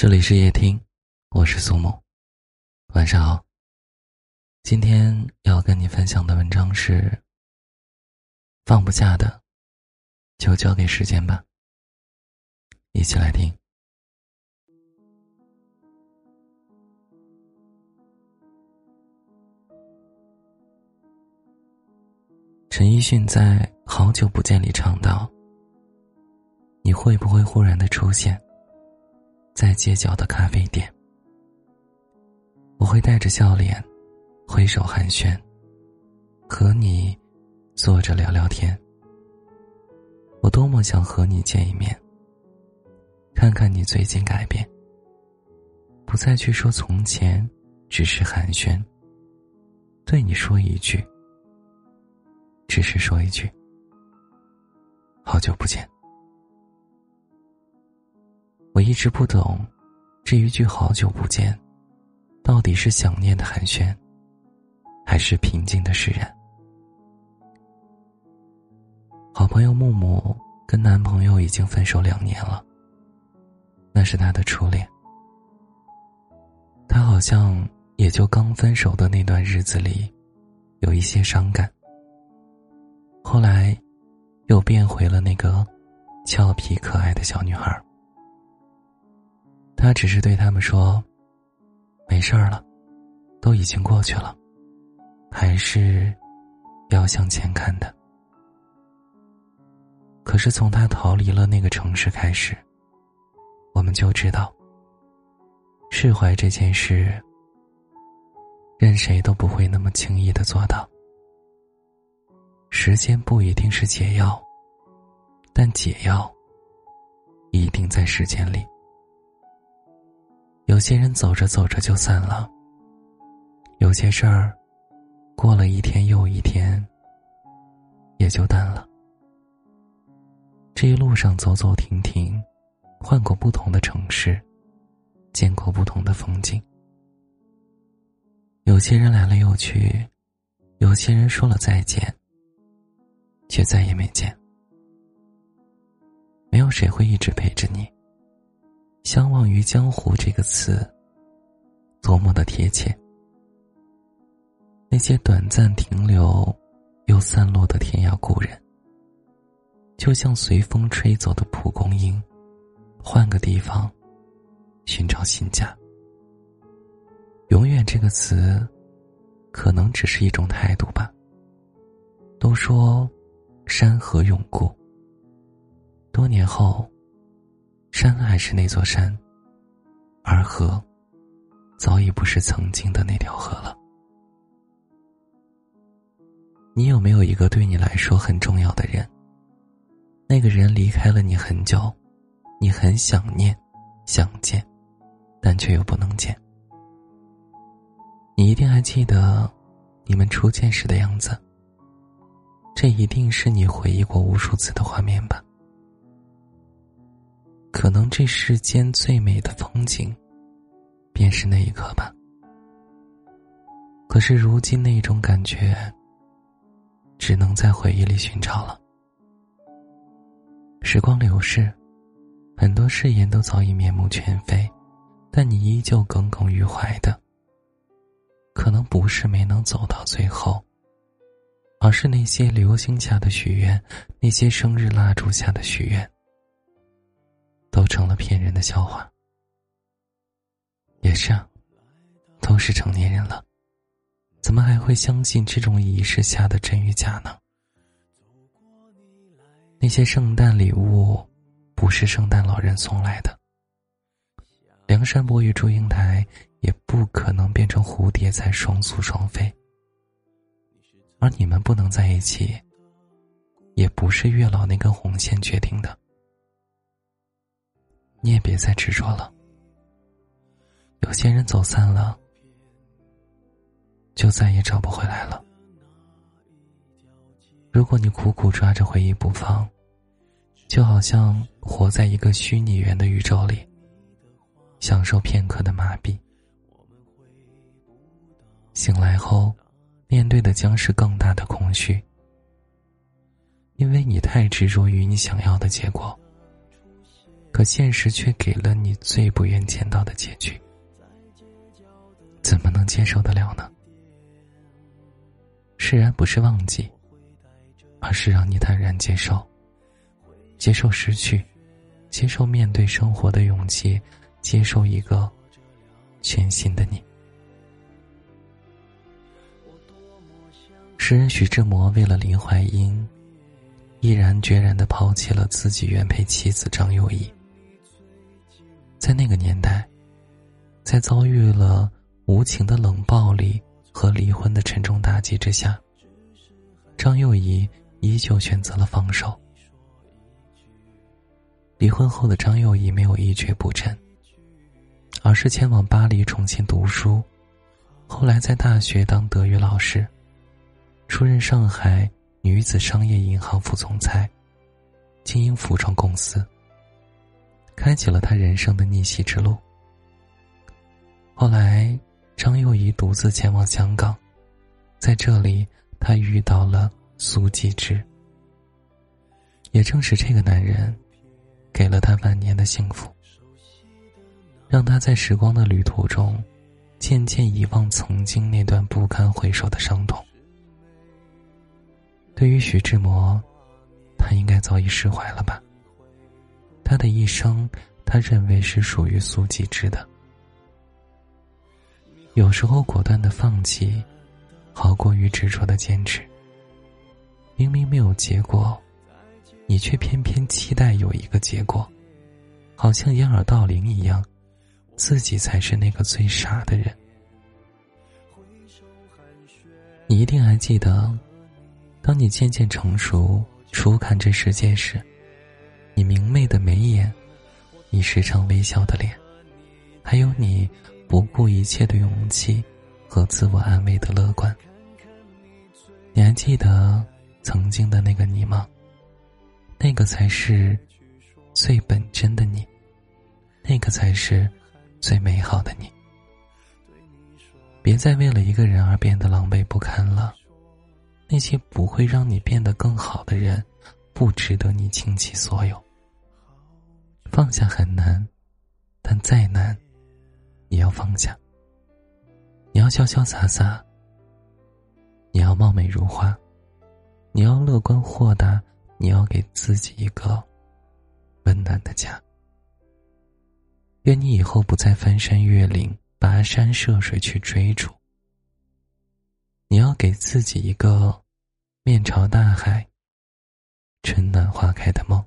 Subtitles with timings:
[0.00, 0.80] 这里是夜听，
[1.30, 2.00] 我是苏木，
[2.94, 3.44] 晚上好。
[4.62, 7.20] 今天要跟你分享的文章是：
[8.64, 9.42] 放不下的，
[10.38, 11.42] 就交给时间吧。
[12.92, 13.52] 一起来听。
[22.70, 25.28] 陈奕迅在《好久不见》里唱道
[26.82, 28.40] ：“你会不会忽然的出现？”
[29.58, 30.88] 在街角的咖啡店，
[32.76, 33.84] 我会带着笑脸，
[34.46, 35.36] 挥手寒暄，
[36.48, 37.18] 和你
[37.74, 38.78] 坐着聊聊天。
[40.42, 41.90] 我多么想和你见一面，
[43.34, 44.64] 看看你最近改变，
[46.06, 47.44] 不再去说从前，
[47.88, 48.80] 只是寒暄。
[50.04, 51.04] 对你说一句，
[52.68, 53.50] 只是说一句，
[55.24, 55.84] 好久不见。
[58.78, 59.58] 我一直不懂，
[60.22, 61.52] 这一句“好久不见”，
[62.44, 63.92] 到底是想念的寒暄，
[65.04, 66.32] 还是平静的释然？
[69.34, 70.32] 好朋友木木
[70.64, 72.64] 跟男朋友已经分手两年了，
[73.92, 74.88] 那是他的初恋。
[76.88, 80.08] 他好像也就刚分手的那段日子里，
[80.82, 81.68] 有一些伤感。
[83.24, 83.76] 后来，
[84.46, 85.66] 又变回了那个
[86.24, 87.76] 俏皮可爱的小女孩。
[89.88, 91.02] 他只是对他们说
[92.10, 92.62] ：“没事儿了，
[93.40, 94.36] 都已经过去了，
[95.30, 96.14] 还是
[96.90, 97.90] 要向前看的。”
[100.24, 102.54] 可是从他逃离了那个城市开始，
[103.72, 104.54] 我们就知道，
[105.90, 107.10] 释怀这件事，
[108.78, 110.86] 任谁都不会那么轻易的做到。
[112.68, 114.38] 时间不一定是解药，
[115.54, 116.30] 但解药
[117.52, 118.62] 一定在时间里。
[120.68, 122.46] 有些人走着走着就散了，
[123.78, 124.54] 有些事儿，
[125.34, 126.86] 过了一天又一天，
[128.18, 128.86] 也就淡了。
[130.74, 132.38] 这一路上走走停停，
[133.00, 134.38] 换过不同的城市，
[135.32, 136.62] 见过不同的风景。
[138.64, 140.06] 有些人来了又去，
[140.80, 142.14] 有些人说了再见，
[143.48, 144.36] 却再也没见。
[146.50, 147.88] 没有谁会一直陪着你。
[149.08, 150.86] 相忘于江湖这个词，
[152.02, 152.94] 多么的贴切。
[154.90, 156.54] 那些短暂停留
[157.06, 158.50] 又散落的天涯故人，
[159.96, 162.22] 就像随风吹走的蒲公英，
[163.02, 163.90] 换个地方
[164.84, 165.74] 寻找新家。
[167.48, 168.60] 永远这个词，
[169.50, 171.10] 可能只是一种态度吧。
[172.38, 173.10] 都说
[173.64, 174.70] 山河永固，
[176.12, 176.86] 多年后。
[177.90, 179.16] 山还是那座山，
[180.22, 180.82] 而河，
[181.78, 183.76] 早已不是曾经的那条河了。
[186.74, 189.08] 你有没有一个对你来说很重要的人？
[190.28, 191.92] 那个人离开了你很久，
[192.60, 193.56] 你很想念、
[194.06, 194.64] 想见，
[195.40, 196.36] 但却又不能见。
[198.36, 199.50] 你一定还记得
[200.04, 201.36] 你们初见时的样子。
[202.76, 205.42] 这一定是你回忆过无数次的画面吧。
[207.70, 210.14] 可能这世间最美的风景，
[211.12, 212.12] 便是那一刻吧。
[214.08, 215.76] 可是如今那种感觉，
[217.18, 218.80] 只能在回忆里寻找了。
[220.82, 221.70] 时光流逝，
[222.56, 224.68] 很多誓言都早已面目全非，
[225.30, 227.20] 但你依旧耿耿于怀的，
[228.54, 230.64] 可能不是没能走到最后，
[231.80, 233.80] 而是那些流星下的许愿，
[234.20, 236.10] 那些生日蜡烛下的许愿。
[237.78, 239.08] 都成了骗人的笑话。
[241.00, 241.48] 也是啊，
[242.40, 243.44] 都是成年人了，
[244.40, 247.38] 怎么还会相信这种仪式下的真与假呢？
[249.78, 251.24] 那些圣诞礼物，
[251.76, 253.38] 不是圣诞老人送来的。
[254.88, 256.26] 梁山伯与祝英台
[256.62, 259.54] 也不可能变成蝴蝶才双宿双飞。
[261.20, 262.60] 而你们不能在一起，
[263.76, 265.96] 也不是月老那根红线决定的。
[268.28, 269.32] 你也别再执着了。
[271.00, 272.14] 有些人走散了，
[274.14, 275.42] 就再也找不回来了。
[277.72, 279.66] 如果你苦苦抓着回忆不放，
[280.66, 283.66] 就好像活在一个虚拟元的宇宙里，
[284.78, 286.14] 享受片刻的麻痹。
[288.74, 289.56] 醒来后，
[290.06, 291.98] 面对的将是更大的空虚，
[293.76, 296.17] 因为你太执着于你想要的结果。
[297.50, 300.60] 可现实却给了你最不愿见到的结局，
[302.42, 303.68] 怎么能接受得了呢？
[305.76, 306.88] 释然不是忘记，
[308.00, 309.44] 而是让你坦然接受，
[310.56, 311.44] 接受失去，
[312.10, 314.00] 接受面对生活的勇气，
[314.40, 315.30] 接受一个
[316.22, 317.02] 全新的你。
[320.96, 323.08] 诗人徐志摩为了林徽因，
[324.00, 327.32] 毅然决然的抛弃了自己原配妻子张幼仪。
[329.08, 329.88] 在那个年代，
[330.84, 331.90] 在遭遇了
[332.26, 333.58] 无情的冷暴力
[333.90, 335.80] 和离婚的沉重打击之下，
[336.98, 337.66] 张幼仪
[338.00, 339.34] 依旧选择了放手。
[341.78, 343.96] 离婚后的张幼仪没有一蹶不振，
[345.22, 347.22] 而是前往巴黎重新读书，
[348.06, 350.06] 后来在大学当德语老师。
[351.08, 352.06] 出任上海
[352.42, 354.28] 女子商业银行副总裁，
[355.24, 356.44] 经营服装公司，
[357.88, 359.56] 开启了他人生的逆袭之路。
[361.32, 361.98] 后来，
[362.36, 364.14] 张幼仪独自前往香港，
[364.98, 365.66] 在这里，
[365.98, 367.98] 她遇到了苏纪之。
[369.70, 370.94] 也正是这个男人，
[371.72, 373.10] 给了她晚年的幸福，
[374.68, 376.44] 让她在时光的旅途中，
[376.98, 380.22] 渐渐遗忘曾经那段不堪回首的伤痛。
[382.34, 383.42] 对于徐志摩，
[384.18, 385.62] 他应该早已释怀了吧。
[386.88, 387.68] 他的一生，
[388.06, 390.08] 他认为是属于苏纪之的。
[392.32, 394.02] 有时候，果断的放弃，
[394.72, 396.26] 好过于执着的坚持。
[397.56, 398.80] 明明没有结果，
[399.66, 401.86] 你却偏偏期待有一个结果，
[402.74, 404.24] 好像掩耳盗铃一样，
[404.96, 406.96] 自己才是那个最傻的人。
[410.06, 411.14] 你一定还记得。
[412.00, 414.98] 当你渐渐成熟，初看这世界时，
[415.98, 417.12] 你明媚的眉眼，
[417.90, 419.12] 你时常微笑的脸，
[420.00, 420.70] 还有你
[421.08, 422.62] 不顾一切的勇气
[423.08, 424.56] 和自我安慰的乐观。
[426.12, 427.04] 你还记得
[427.42, 428.64] 曾经的那个你吗？
[429.76, 430.78] 那个才是
[431.52, 432.64] 最本真的你，
[433.64, 434.48] 那个才是
[435.00, 435.90] 最美好的你。
[437.82, 440.32] 别再为了一个人而变得狼狈不堪了。
[441.28, 443.60] 那些不会让你变得更好的人，
[444.12, 445.87] 不值得你倾其所有。
[447.30, 448.26] 放下很难，
[449.02, 449.76] 但再难，
[450.68, 451.38] 也要放下。
[452.72, 453.84] 你要潇潇洒洒，
[455.32, 456.36] 你要貌美如花，
[457.32, 458.62] 你要乐观豁达，
[458.98, 460.42] 你要给自己一个
[461.44, 462.20] 温暖的家。
[464.02, 467.90] 愿你以后不再翻山越岭、跋山涉水去追逐。
[469.68, 471.22] 你要给自己一个
[471.82, 472.86] 面朝大海、
[474.02, 475.22] 春暖花开的梦。